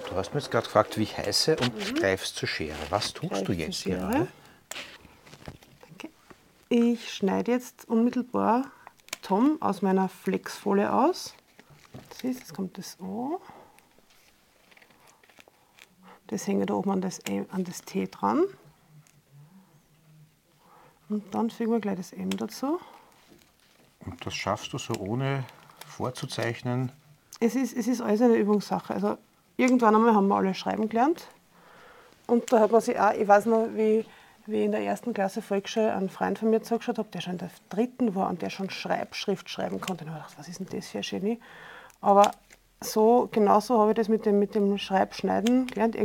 Du 0.09 0.15
hast 0.17 0.33
mir 0.33 0.41
jetzt 0.41 0.51
gerade 0.51 0.65
gefragt, 0.67 0.97
wie 0.99 1.03
ich 1.03 1.17
heiße 1.19 1.57
und 1.57 1.97
greifst 1.97 2.37
zur 2.37 2.49
Schere. 2.49 2.77
Was 2.91 3.13
tust 3.13 3.43
du 3.43 3.45
Greife 3.47 3.53
jetzt 3.55 3.85
gerade? 3.85 4.29
Danke. 5.89 6.11
Ich 6.69 7.13
schneide 7.13 7.53
jetzt 7.53 7.89
unmittelbar 7.89 8.71
Tom 9.23 9.61
aus 9.61 9.83
meiner 9.83 10.09
Flexfolie 10.09 10.93
aus. 10.93 11.35
Siehst, 12.21 12.41
jetzt 12.41 12.55
kommt 12.55 12.79
das 12.79 12.99
O. 13.01 13.41
Das 16.29 16.47
hänge 16.47 16.67
da 16.67 16.75
oben 16.75 16.91
an 16.91 17.01
das, 17.01 17.19
M- 17.21 17.47
an 17.51 17.65
das 17.65 17.83
T 17.83 18.07
dran. 18.07 18.45
Und 21.09 21.35
dann 21.35 21.51
fügen 21.51 21.73
wir 21.73 21.81
gleich 21.81 21.97
das 21.97 22.13
M 22.13 22.31
dazu. 22.31 22.81
Und 24.05 24.25
das 24.25 24.35
schaffst 24.35 24.73
du 24.73 24.79
so 24.79 24.95
ohne 24.95 25.45
vorzuzeichnen. 25.87 26.91
Es 27.39 27.55
ist, 27.55 27.77
es 27.77 27.87
ist 27.87 28.01
alles 28.01 28.21
eine 28.23 28.37
Übungssache. 28.37 28.95
Also 28.95 29.19
irgendwann 29.57 29.95
einmal 29.95 30.15
haben 30.15 30.29
wir 30.29 30.37
alle 30.37 30.55
schreiben 30.55 30.89
gelernt. 30.89 31.27
Und 32.27 32.53
da 32.53 32.61
hat 32.61 32.73
man 32.73 32.81
sich 32.81 32.99
auch, 32.99 33.13
ich 33.13 33.27
weiß 33.27 33.47
noch, 33.47 33.69
wie 33.75 34.05
wie 34.47 34.59
ich 34.59 34.65
in 34.65 34.73
der 34.73 34.83
ersten 34.83 35.13
Klasse 35.13 35.43
Volksschule 35.43 35.93
einen 35.93 36.09
Freund 36.09 36.39
von 36.39 36.51
mir 36.51 36.63
zugeschaut 36.63 36.99
habe, 36.99 37.09
der 37.13 37.21
schon 37.21 37.33
in 37.33 37.39
der 37.39 37.51
dritten 37.69 38.15
war 38.15 38.29
und 38.29 38.43
der 38.43 38.51
schon 38.51 38.71
Schreibschrift 38.71 39.51
schreiben 39.51 39.81
konnte. 39.81 40.05
Und 40.05 40.11
ich 40.11 40.15
habe 40.15 40.23
gedacht, 40.23 40.39
was 40.39 40.49
ist 40.49 40.61
denn 40.61 40.69
das 40.71 40.89
für 40.89 40.99
ein 40.99 41.05
Genie? 41.05 41.41
Aber 42.01 42.31
so, 42.81 43.29
genauso 43.33 43.79
habe 43.79 43.91
ich 43.91 43.97
das 43.97 44.09
mit 44.09 44.27
dem, 44.27 44.39
mit 44.39 44.55
dem 44.55 44.79
Schreibschneiden 44.79 45.67
gelernt. 45.67 45.97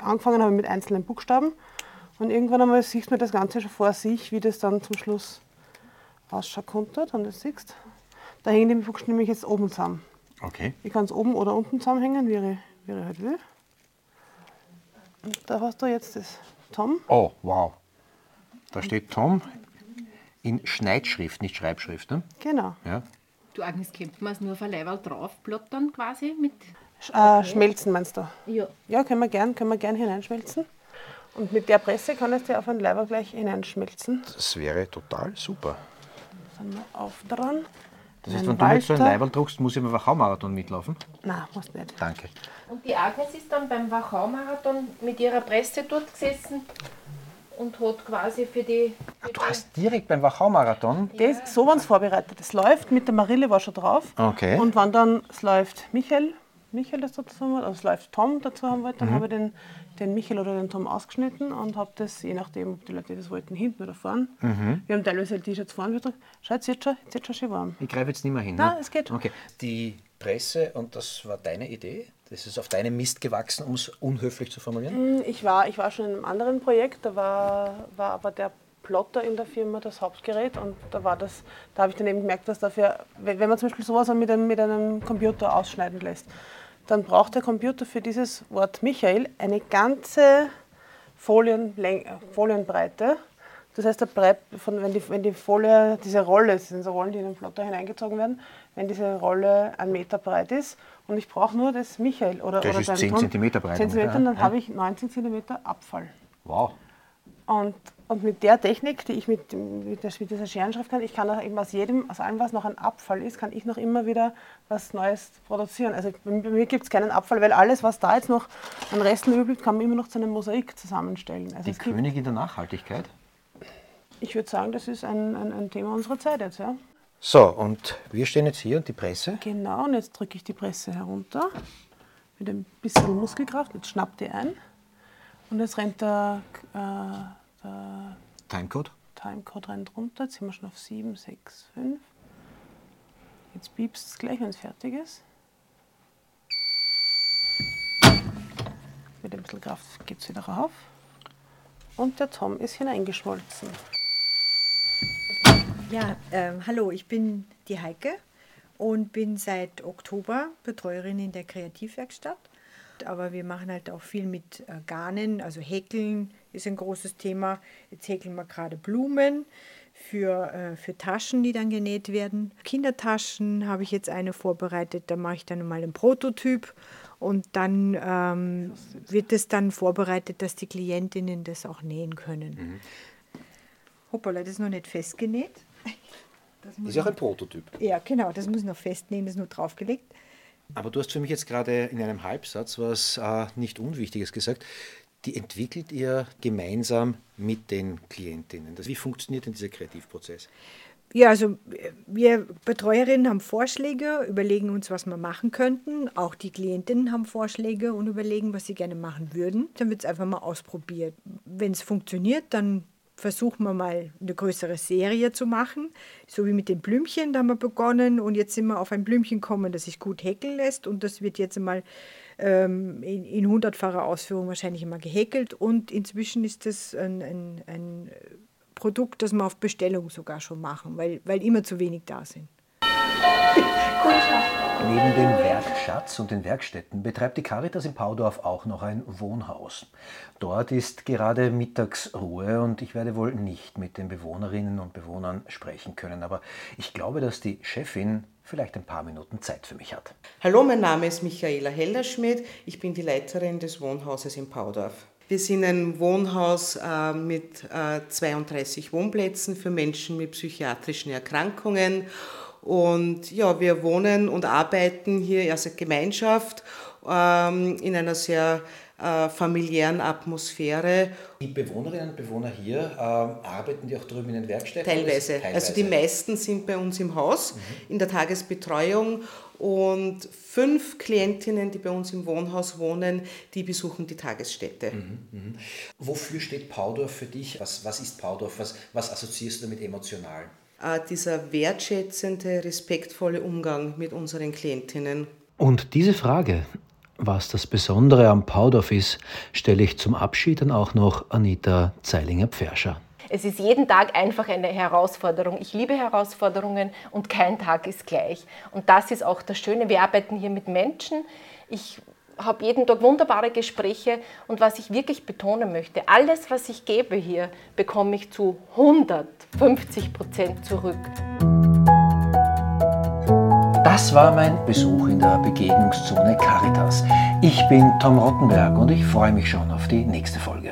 Angefangen 0.00 0.42
habe 0.42 0.52
ich 0.52 0.56
mit 0.56 0.66
einzelnen 0.66 1.04
Buchstaben 1.04 1.52
und 2.18 2.30
irgendwann 2.30 2.62
einmal 2.62 2.82
siehst 2.82 3.10
du 3.10 3.14
mir 3.14 3.18
das 3.18 3.30
Ganze 3.30 3.60
schon 3.60 3.70
vor 3.70 3.92
sich, 3.92 4.32
wie 4.32 4.40
das 4.40 4.58
dann 4.58 4.82
zum 4.82 4.96
Schluss 4.96 5.40
ausschauen 6.30 6.66
konnte. 6.66 7.06
Und 7.12 7.24
das 7.24 7.40
siehst 7.40 7.76
Da 8.42 8.50
hängen 8.50 8.68
die 8.68 8.74
Buchstaben 8.74 9.12
nämlich 9.12 9.28
jetzt 9.28 9.44
oben 9.44 9.68
zusammen. 9.68 10.02
Okay. 10.42 10.74
Ich 10.82 10.92
kann 10.92 11.04
es 11.04 11.12
oben 11.12 11.34
oder 11.34 11.54
unten 11.54 11.78
zusammenhängen, 11.78 12.26
wie 12.26 12.52
ich, 12.52 12.58
wie 12.86 12.92
ich 12.92 13.04
halt 13.04 13.20
will. 13.20 13.38
Und 15.24 15.38
da 15.46 15.60
hast 15.60 15.80
du 15.80 15.86
jetzt 15.86 16.16
das 16.16 16.38
Tom. 16.72 17.00
Oh, 17.08 17.32
wow. 17.42 17.72
Da 18.72 18.82
steht 18.82 19.10
Tom 19.10 19.40
in 20.42 20.66
Schneidschrift, 20.66 21.40
nicht 21.42 21.56
Schreibschrift. 21.56 22.10
Ne? 22.10 22.22
Genau. 22.40 22.76
Ja. 22.84 23.02
Du 23.54 23.62
Agnes, 23.62 23.92
könnte 23.92 24.22
man 24.22 24.32
es 24.32 24.40
nur 24.40 24.52
auf 24.52 24.62
ein 24.62 24.72
Leiberl 24.72 24.98
draufplottern 24.98 25.92
quasi 25.92 26.34
mit? 26.38 26.52
Äh, 27.12 27.44
schmelzen 27.44 27.92
meinst 27.92 28.16
du? 28.16 28.26
Ja. 28.46 28.66
Ja, 28.88 29.04
können 29.04 29.20
wir 29.20 29.28
gern, 29.28 29.54
können 29.54 29.70
wir 29.70 29.76
gern 29.76 29.96
hineinschmelzen. 29.96 30.66
Und 31.34 31.52
mit 31.52 31.68
der 31.68 31.78
Presse 31.78 32.14
kann 32.14 32.32
es 32.32 32.44
dir 32.44 32.58
auf 32.58 32.68
ein 32.68 32.80
Leiberl 32.80 33.06
gleich 33.06 33.30
hineinschmelzen. 33.30 34.22
Das 34.34 34.56
wäre 34.56 34.90
total 34.90 35.32
super. 35.36 35.76
Dann 36.58 36.72
sind 36.72 36.74
wir 36.74 37.00
auf 37.00 37.14
dran. 37.28 37.64
Das 38.24 38.34
heißt, 38.34 38.46
wenn 38.46 38.58
du 38.58 38.64
jetzt 38.66 38.86
so 38.86 38.94
ein 38.94 39.00
Leiberl 39.00 39.30
druckst, 39.30 39.60
muss 39.60 39.76
ich 39.76 39.82
beim 39.82 39.92
Wachau-Marathon 39.92 40.54
mitlaufen? 40.54 40.96
Nein, 41.22 41.42
musst 41.54 41.74
nicht. 41.74 41.94
Danke. 42.00 42.28
Und 42.68 42.84
die 42.84 42.96
Agnes 42.96 43.34
ist 43.34 43.52
dann 43.52 43.68
beim 43.68 43.90
Wachau-Marathon 43.90 44.88
mit 45.02 45.20
ihrer 45.20 45.42
Presse 45.42 45.84
dort 45.86 46.10
gesessen 46.12 46.62
und 47.58 47.78
hat 47.78 48.04
quasi 48.04 48.46
für 48.46 48.62
die. 48.62 48.94
Für 49.20 49.32
Du 49.32 49.40
hast 49.42 49.76
direkt 49.76 50.08
beim 50.08 50.22
Wachau-Marathon. 50.22 51.10
Das, 51.18 51.54
so 51.54 51.66
waren 51.66 51.78
es 51.78 51.84
vorbereitet. 51.84 52.40
Es 52.40 52.52
läuft, 52.52 52.90
mit 52.90 53.06
der 53.06 53.14
Marille 53.14 53.50
war 53.50 53.60
schon 53.60 53.74
drauf. 53.74 54.04
Okay. 54.16 54.58
Und 54.58 54.74
wenn 54.74 54.92
dann 54.92 55.22
es 55.28 55.42
läuft 55.42 55.92
Michael, 55.92 56.32
Michael 56.74 57.00
das 57.00 57.12
dazu 57.12 57.40
haben 57.40 57.52
wollte, 57.54 57.66
also 57.66 57.76
es 57.78 57.82
läuft 57.84 58.12
Tom 58.12 58.40
dazu 58.42 58.66
haben 58.68 58.82
wollte, 58.82 58.98
dann 59.00 59.10
Mhm. 59.10 59.14
habe 59.14 59.24
ich 59.26 59.30
den, 59.30 59.52
den 60.00 60.14
Michael 60.14 60.38
oder 60.40 60.54
den 60.56 60.68
Tom 60.68 60.86
ausgeschnitten 60.86 61.52
und 61.52 61.76
habe 61.76 61.92
das, 61.94 62.20
je 62.22 62.34
nachdem, 62.34 62.74
ob 62.74 62.84
die 62.84 62.92
Leute 62.92 63.16
das 63.16 63.30
wollten, 63.30 63.54
hinten 63.54 63.82
oder 63.82 63.94
vorne. 63.94 64.28
Mhm. 64.40 64.82
Wir 64.86 64.96
haben 64.96 65.04
teilweise 65.04 65.40
T-Shirts 65.40 65.72
vorne 65.72 65.94
gedrückt. 65.94 66.18
Schaut, 66.42 66.56
jetzt 66.56 66.68
wird 66.68 66.84
schon, 66.84 66.96
jetzt 67.04 67.14
wird 67.14 67.26
schon 67.26 67.34
schön 67.34 67.50
warm. 67.50 67.76
Ich 67.80 67.88
greife 67.88 68.08
jetzt 68.08 68.24
nicht 68.24 68.32
mehr 68.34 68.42
hin. 68.42 68.56
Nein, 68.56 68.74
ne? 68.74 68.80
es 68.80 68.90
geht. 68.90 69.10
Okay. 69.10 69.30
Die 69.60 69.96
Presse, 70.18 70.72
und 70.74 70.96
das 70.96 71.26
war 71.26 71.38
deine 71.38 71.68
Idee, 71.70 72.06
das 72.30 72.46
ist 72.46 72.58
auf 72.58 72.68
deinem 72.68 72.96
Mist 72.96 73.20
gewachsen, 73.20 73.64
um 73.66 73.74
es 73.74 73.88
unhöflich 73.88 74.50
zu 74.50 74.58
formulieren? 74.60 75.18
Mm, 75.18 75.22
Ich 75.26 75.44
war, 75.44 75.68
ich 75.68 75.78
war 75.78 75.90
schon 75.90 76.06
in 76.06 76.12
einem 76.14 76.24
anderen 76.24 76.60
Projekt, 76.60 77.04
da 77.04 77.14
war, 77.14 77.88
war 77.96 78.12
aber 78.12 78.30
der 78.30 78.50
Plotter 78.82 79.22
in 79.24 79.36
der 79.36 79.46
Firma 79.46 79.80
das 79.80 80.00
Hauptgerät 80.02 80.56
und 80.58 80.76
da 80.90 81.02
war 81.04 81.16
das, 81.16 81.42
da 81.74 81.82
habe 81.84 81.92
ich 81.92 81.96
dann 81.96 82.06
eben 82.06 82.20
gemerkt, 82.20 82.48
dass 82.48 82.58
dafür, 82.58 82.98
wenn 83.18 83.38
wenn 83.38 83.48
man 83.48 83.56
zum 83.58 83.68
Beispiel 83.70 83.84
sowas 83.84 84.08
mit 84.12 84.30
einem, 84.30 84.46
mit 84.46 84.60
einem 84.60 85.02
Computer 85.04 85.54
ausschneiden 85.56 86.00
lässt, 86.00 86.26
dann 86.86 87.02
braucht 87.02 87.34
der 87.34 87.42
Computer 87.42 87.86
für 87.86 88.00
dieses 88.00 88.44
Wort 88.50 88.82
Michael 88.82 89.28
eine 89.38 89.60
ganze 89.60 90.48
Folienläng 91.16 92.06
Folienbreite. 92.32 93.16
Das 93.76 93.84
heißt, 93.84 94.06
von, 94.58 94.82
wenn, 94.82 94.92
die, 94.92 95.08
wenn 95.08 95.22
die 95.22 95.32
Folie, 95.32 95.98
diese 96.04 96.20
Rolle, 96.20 96.52
das 96.52 96.68
sind 96.68 96.84
so 96.84 96.92
Rollen, 96.92 97.10
die 97.10 97.18
in 97.18 97.24
den 97.24 97.34
Plotter 97.34 97.64
hineingezogen 97.64 98.16
werden, 98.18 98.40
wenn 98.76 98.86
diese 98.86 99.16
Rolle 99.16 99.72
ein 99.78 99.90
Meter 99.90 100.18
breit 100.18 100.52
ist 100.52 100.78
und 101.08 101.18
ich 101.18 101.28
brauche 101.28 101.56
nur 101.56 101.72
das 101.72 101.98
Michael 101.98 102.40
oder, 102.40 102.60
Das 102.60 102.70
oder 102.70 102.80
ist 102.80 102.88
den 102.88 102.96
10 102.96 103.10
Tom, 103.10 103.18
Zentimeter 103.18 103.60
breit 103.60 103.76
10 103.76 103.90
Zentimeter, 103.90 104.16
ungefähr, 104.16 104.32
dann 104.32 104.36
ja. 104.36 104.42
habe 104.42 104.58
ich 104.58 104.68
19 104.68 105.10
Zentimeter 105.10 105.60
Abfall. 105.64 106.08
Wow. 106.44 106.72
Und, 107.46 107.74
und 108.06 108.22
mit 108.22 108.42
der 108.42 108.60
Technik, 108.60 109.04
die 109.06 109.12
ich 109.12 109.28
mit, 109.28 109.52
mit, 109.52 110.02
der, 110.02 110.12
mit 110.18 110.30
dieser 110.30 110.46
Scherenschrift 110.46 110.90
kann, 110.90 111.00
ich 111.00 111.14
kann 111.14 111.28
auch 111.30 111.42
eben 111.42 111.58
aus 111.58 111.72
jedem, 111.72 112.10
aus 112.10 112.20
allem, 112.20 112.38
was 112.38 112.52
noch 112.52 112.64
ein 112.66 112.76
Abfall 112.76 113.22
ist, 113.22 113.38
kann 113.38 113.52
ich 113.52 113.64
noch 113.64 113.78
immer 113.78 114.04
wieder 114.04 114.34
was 114.68 114.92
Neues 114.92 115.30
produzieren. 115.46 115.94
Also 115.94 116.12
bei 116.24 116.30
mir 116.30 116.66
gibt 116.66 116.84
es 116.84 116.90
keinen 116.90 117.10
Abfall, 117.10 117.40
weil 117.40 117.52
alles, 117.52 117.82
was 117.82 117.98
da 117.98 118.14
jetzt 118.14 118.28
noch 118.28 118.46
an 118.92 119.00
Resten 119.00 119.32
übrig, 119.32 119.62
kann 119.62 119.76
man 119.76 119.84
immer 119.86 119.94
noch 119.94 120.08
zu 120.08 120.18
einem 120.18 120.30
Mosaik 120.30 120.78
zusammenstellen. 120.78 121.54
Also 121.56 121.70
Die 121.70 121.78
Königin 121.78 122.24
der 122.24 122.34
Nachhaltigkeit. 122.34 123.06
ich 124.20 124.34
würde 124.34 124.50
sagen, 124.50 124.72
das 124.72 124.86
ist 124.86 125.04
ein, 125.04 125.34
ein, 125.34 125.52
ein 125.52 125.70
Thema 125.70 125.94
unserer 125.94 126.18
Zeit 126.18 126.40
jetzt. 126.40 126.58
Ja. 126.58 126.74
So, 127.20 127.46
und 127.48 127.98
wir 128.12 128.26
stehen 128.26 128.44
jetzt 128.44 128.58
hier 128.58 128.76
und 128.76 128.86
die 128.86 128.92
Presse. 128.92 129.38
Genau, 129.40 129.84
und 129.84 129.94
jetzt 129.94 130.12
drücke 130.12 130.36
ich 130.36 130.44
die 130.44 130.52
Presse 130.52 130.92
herunter 130.92 131.48
mit 132.38 132.50
ein 132.50 132.66
bisschen 132.82 133.16
Muskelkraft. 133.16 133.72
Jetzt 133.72 133.88
schnappt 133.88 134.20
die 134.20 134.28
ein 134.28 134.54
und 135.48 135.58
jetzt 135.58 135.78
rennt 135.78 136.02
der, 136.02 136.42
äh, 136.74 137.43
der 137.64 138.16
Timecode. 138.48 138.90
Timecode 139.14 139.68
rennt 139.68 139.96
runter. 139.96 140.24
Jetzt 140.24 140.34
sind 140.34 140.46
wir 140.48 140.52
schon 140.52 140.68
auf 140.68 140.78
7, 140.78 141.16
6, 141.16 141.66
5. 141.74 142.00
Jetzt 143.54 143.74
piepst 143.74 144.08
es 144.08 144.18
gleich, 144.18 144.40
wenn 144.40 144.48
es 144.48 144.56
fertig 144.56 144.94
ist. 144.94 145.22
Mit 149.22 149.34
ein 149.34 149.42
bisschen 149.42 149.60
Kraft 149.60 150.06
geht 150.06 150.18
es 150.18 150.28
wieder 150.28 150.42
rauf. 150.42 150.72
Und 151.96 152.18
der 152.20 152.30
Tom 152.30 152.58
ist 152.58 152.74
hineingeschmolzen. 152.74 153.68
Ja, 155.90 156.16
ähm, 156.32 156.66
hallo, 156.66 156.90
ich 156.90 157.06
bin 157.06 157.46
die 157.68 157.80
Heike 157.80 158.16
und 158.78 159.12
bin 159.12 159.36
seit 159.36 159.84
Oktober 159.84 160.48
Betreuerin 160.64 161.20
in 161.20 161.30
der 161.30 161.44
Kreativwerkstatt. 161.44 162.38
Aber 163.04 163.32
wir 163.32 163.44
machen 163.44 163.70
halt 163.70 163.90
auch 163.90 164.02
viel 164.02 164.26
mit 164.26 164.64
äh, 164.66 164.80
Garnen, 164.86 165.40
also 165.40 165.60
Häkeln 165.60 166.32
ist 166.52 166.66
ein 166.66 166.76
großes 166.76 167.16
Thema. 167.16 167.60
Jetzt 167.90 168.08
häkeln 168.08 168.34
wir 168.34 168.44
gerade 168.44 168.76
Blumen 168.76 169.44
für, 169.92 170.52
äh, 170.52 170.76
für 170.76 170.96
Taschen, 170.96 171.42
die 171.42 171.52
dann 171.52 171.70
genäht 171.70 172.12
werden. 172.12 172.52
Kindertaschen 172.64 173.66
habe 173.66 173.82
ich 173.82 173.90
jetzt 173.90 174.08
eine 174.08 174.32
vorbereitet, 174.32 175.04
da 175.06 175.16
mache 175.16 175.36
ich 175.36 175.46
dann 175.46 175.66
mal 175.66 175.82
einen 175.82 175.92
Prototyp 175.92 176.74
und 177.18 177.46
dann 177.52 177.96
ähm, 178.00 178.72
wird 179.08 179.32
es 179.32 179.48
dann 179.48 179.70
vorbereitet, 179.70 180.42
dass 180.42 180.56
die 180.56 180.66
Klientinnen 180.66 181.44
das 181.44 181.64
auch 181.64 181.82
nähen 181.82 182.16
können. 182.16 182.80
Hoppala, 184.12 184.40
das 184.40 184.50
ist 184.50 184.58
noch 184.58 184.68
nicht 184.68 184.86
festgenäht. 184.86 185.64
Das 186.62 186.78
muss 186.78 186.90
Ist 186.90 186.96
ja 186.96 187.02
auch 187.02 187.06
ein 187.08 187.16
Prototyp. 187.16 187.64
Ja, 187.78 187.98
genau, 187.98 188.32
das 188.32 188.46
muss 188.46 188.64
noch 188.64 188.76
festnähen, 188.76 189.26
das 189.26 189.34
ist 189.34 189.38
nur 189.38 189.48
draufgelegt. 189.48 190.14
Aber 190.74 190.90
du 190.90 191.00
hast 191.00 191.12
für 191.12 191.20
mich 191.20 191.30
jetzt 191.30 191.46
gerade 191.46 191.84
in 191.86 192.00
einem 192.02 192.22
Halbsatz 192.22 192.78
was 192.78 193.18
äh, 193.18 193.46
nicht 193.56 193.78
Unwichtiges 193.78 194.32
gesagt. 194.32 194.64
Die 195.24 195.36
entwickelt 195.36 195.92
ihr 195.92 196.26
gemeinsam 196.40 197.16
mit 197.36 197.70
den 197.70 198.00
Klientinnen. 198.08 198.74
Wie 198.78 198.94
funktioniert 198.94 199.46
denn 199.46 199.54
dieser 199.54 199.68
Kreativprozess? 199.68 200.48
Ja, 201.16 201.28
also 201.28 201.56
wir 202.06 202.46
Betreuerinnen 202.64 203.28
haben 203.28 203.40
Vorschläge, 203.40 204.26
überlegen 204.28 204.68
uns, 204.70 204.90
was 204.90 205.06
wir 205.06 205.16
machen 205.16 205.52
könnten. 205.52 206.08
Auch 206.16 206.34
die 206.34 206.50
Klientinnen 206.50 207.12
haben 207.12 207.24
Vorschläge 207.24 207.94
und 207.94 208.08
überlegen, 208.08 208.52
was 208.52 208.66
sie 208.66 208.74
gerne 208.74 208.96
machen 208.96 209.32
würden. 209.32 209.68
Dann 209.74 209.90
wird 209.90 210.02
es 210.02 210.10
einfach 210.10 210.26
mal 210.26 210.38
ausprobiert. 210.38 211.14
Wenn 211.44 211.70
es 211.70 211.82
funktioniert, 211.82 212.46
dann 212.50 212.82
versuchen 213.16 213.64
wir 213.64 213.74
mal 213.74 214.12
eine 214.20 214.34
größere 214.34 214.76
Serie 214.76 215.32
zu 215.32 215.46
machen. 215.46 215.92
So 216.26 216.46
wie 216.46 216.52
mit 216.52 216.68
den 216.68 216.80
Blümchen, 216.80 217.32
da 217.32 217.40
haben 217.40 217.46
wir 217.46 217.56
begonnen 217.56 218.20
und 218.20 218.34
jetzt 218.34 218.54
sind 218.54 218.66
wir 218.66 218.80
auf 218.80 218.92
ein 218.92 219.04
Blümchen 219.04 219.40
gekommen, 219.40 219.72
das 219.72 219.84
sich 219.84 219.98
gut 219.98 220.24
häkeln 220.24 220.56
lässt 220.56 220.86
und 220.86 221.04
das 221.04 221.22
wird 221.22 221.38
jetzt 221.38 221.58
mal 221.58 221.82
ähm, 222.38 223.02
in, 223.02 223.24
in 223.24 223.48
hundertfacher 223.48 224.02
Ausführung 224.02 224.48
wahrscheinlich 224.48 224.82
immer 224.82 224.98
gehäkelt 224.98 225.54
und 225.54 225.90
inzwischen 225.90 226.44
ist 226.44 226.66
das 226.66 226.94
ein, 226.94 227.22
ein, 227.22 227.62
ein 227.66 228.10
Produkt, 228.74 229.22
das 229.22 229.32
wir 229.32 229.44
auf 229.44 229.56
Bestellung 229.56 230.10
sogar 230.10 230.40
schon 230.40 230.60
machen, 230.60 230.96
weil, 230.96 231.20
weil 231.24 231.42
immer 231.42 231.62
zu 231.62 231.78
wenig 231.78 232.02
da 232.06 232.24
sind. 232.24 232.48
Neben 234.86 235.14
dem 235.14 235.30
Werkschatz 235.38 236.18
und 236.18 236.30
den 236.30 236.44
Werkstätten 236.44 237.02
betreibt 237.02 237.38
die 237.38 237.42
Caritas 237.42 237.86
in 237.86 237.94
Paudorf 237.94 238.40
auch 238.40 238.66
noch 238.66 238.82
ein 238.82 239.02
Wohnhaus. 239.06 239.86
Dort 240.40 240.72
ist 240.72 241.06
gerade 241.06 241.50
Mittagsruhe 241.50 242.60
und 242.60 242.82
ich 242.82 242.94
werde 242.94 243.16
wohl 243.16 243.32
nicht 243.32 243.78
mit 243.78 243.96
den 243.96 244.08
Bewohnerinnen 244.08 244.78
und 244.80 244.92
Bewohnern 244.92 245.42
sprechen 245.48 245.96
können. 245.96 246.22
Aber 246.22 246.42
ich 246.76 246.92
glaube, 246.92 247.22
dass 247.22 247.40
die 247.40 247.58
Chefin 247.62 248.24
vielleicht 248.42 248.76
ein 248.76 248.84
paar 248.84 249.02
Minuten 249.02 249.40
Zeit 249.40 249.66
für 249.66 249.74
mich 249.74 249.94
hat. 249.94 250.14
Hallo, 250.42 250.62
mein 250.62 250.80
Name 250.80 251.06
ist 251.06 251.22
Michaela 251.22 251.70
Hellerschmidt. 251.70 252.44
Ich 252.66 252.78
bin 252.78 252.92
die 252.92 253.02
Leiterin 253.02 253.58
des 253.60 253.80
Wohnhauses 253.80 254.36
in 254.36 254.50
Paudorf. 254.50 255.06
Wir 255.26 255.38
sind 255.38 255.64
ein 255.64 255.98
Wohnhaus 255.98 256.76
äh, 256.76 257.14
mit 257.14 257.64
äh, 257.72 258.00
32 258.06 258.92
Wohnplätzen 258.92 259.56
für 259.56 259.70
Menschen 259.70 260.18
mit 260.18 260.32
psychiatrischen 260.32 261.10
Erkrankungen. 261.10 262.04
Und 262.64 263.30
ja, 263.30 263.60
wir 263.60 263.82
wohnen 263.82 264.30
und 264.30 264.46
arbeiten 264.46 265.20
hier 265.20 265.52
als 265.52 265.68
Gemeinschaft 265.76 266.62
ähm, 267.06 267.76
in 267.76 267.94
einer 267.94 268.14
sehr 268.14 268.62
äh, 268.98 269.28
familiären 269.28 270.00
Atmosphäre. 270.00 271.10
Die 271.42 271.48
Bewohnerinnen 271.48 272.08
und 272.10 272.16
Bewohner 272.16 272.48
hier 272.48 272.90
ähm, 272.92 273.44
arbeiten 273.44 273.86
die 273.86 273.94
auch 273.98 274.04
drüben 274.04 274.30
in 274.30 274.36
den 274.36 274.48
Werkstätten? 274.48 274.90
Teilweise. 274.90 275.34
Teilweise. 275.34 275.54
Also 275.54 275.74
die 275.74 275.84
meisten 275.84 276.38
sind 276.38 276.66
bei 276.66 276.78
uns 276.78 276.98
im 277.00 277.14
Haus, 277.14 277.54
mhm. 277.54 277.60
in 277.90 277.98
der 277.98 278.08
Tagesbetreuung 278.08 279.24
und 279.58 280.24
fünf 280.24 280.96
Klientinnen, 280.96 281.70
die 281.70 281.78
bei 281.78 281.90
uns 281.90 282.14
im 282.14 282.24
Wohnhaus 282.24 282.78
wohnen, 282.78 283.22
die 283.52 283.62
besuchen 283.62 284.06
die 284.06 284.16
Tagesstätte. 284.16 284.90
Mhm, 284.90 285.18
mh. 285.32 285.58
Wofür 285.98 286.40
steht 286.40 286.70
Paudorf 286.70 287.10
für 287.10 287.26
dich? 287.26 287.60
Was, 287.60 287.84
was 287.84 288.00
ist 288.00 288.18
Paudorf? 288.18 288.58
Was, 288.58 288.74
was 288.94 289.12
assoziierst 289.12 289.60
du 289.60 289.66
damit 289.66 289.82
emotional? 289.82 290.44
Äh, 290.84 291.00
dieser 291.08 291.50
wertschätzende, 291.50 292.62
respektvolle 292.62 293.40
Umgang 293.40 293.94
mit 293.96 294.12
unseren 294.12 294.52
Klientinnen. 294.52 295.26
Und 295.56 295.94
diese 295.94 296.12
Frage, 296.12 296.66
was 297.16 297.48
das 297.48 297.66
Besondere 297.66 298.28
am 298.28 298.44
Paudorf 298.44 298.90
ist, 298.90 299.18
stelle 299.52 299.82
ich 299.82 299.98
zum 299.98 300.14
Abschied 300.14 300.60
dann 300.60 300.70
auch 300.70 300.92
noch 300.92 301.30
Anita 301.30 301.94
Zeilinger-Pferscher. 302.02 303.00
Es 303.30 303.46
ist 303.46 303.58
jeden 303.58 303.88
Tag 303.88 304.14
einfach 304.14 304.48
eine 304.48 304.68
Herausforderung. 304.68 305.56
Ich 305.58 305.72
liebe 305.72 305.94
Herausforderungen 305.94 306.90
und 307.10 307.30
kein 307.30 307.58
Tag 307.58 307.86
ist 307.86 308.06
gleich. 308.06 308.44
Und 308.70 308.90
das 308.90 309.10
ist 309.10 309.24
auch 309.24 309.40
das 309.40 309.58
Schöne. 309.58 309.88
Wir 309.88 310.02
arbeiten 310.02 310.36
hier 310.36 310.50
mit 310.50 310.68
Menschen. 310.68 311.24
Ich 311.70 312.02
habe 312.38 312.64
jeden 312.64 312.86
Tag 312.86 313.02
wunderbare 313.02 313.50
Gespräche 313.50 314.20
und 314.46 314.60
was 314.60 314.78
ich 314.78 314.90
wirklich 314.90 315.26
betonen 315.26 315.72
möchte, 315.72 316.08
alles, 316.08 316.50
was 316.50 316.68
ich 316.68 316.84
gebe 316.84 317.16
hier, 317.16 317.50
bekomme 317.76 318.16
ich 318.16 318.30
zu 318.30 318.56
150 318.72 320.12
Prozent 320.12 320.64
zurück. 320.64 320.96
Das 323.84 324.12
war 324.14 324.32
mein 324.32 324.64
Besuch 324.66 325.06
in 325.08 325.18
der 325.18 325.38
Begegnungszone 325.38 326.36
Caritas. 326.38 327.04
Ich 327.42 327.62
bin 327.68 327.92
Tom 328.00 328.18
Rottenberg 328.18 328.76
und 328.78 328.90
ich 328.90 329.04
freue 329.04 329.30
mich 329.30 329.48
schon 329.48 329.70
auf 329.70 329.86
die 329.88 330.04
nächste 330.04 330.40
Folge. 330.40 330.63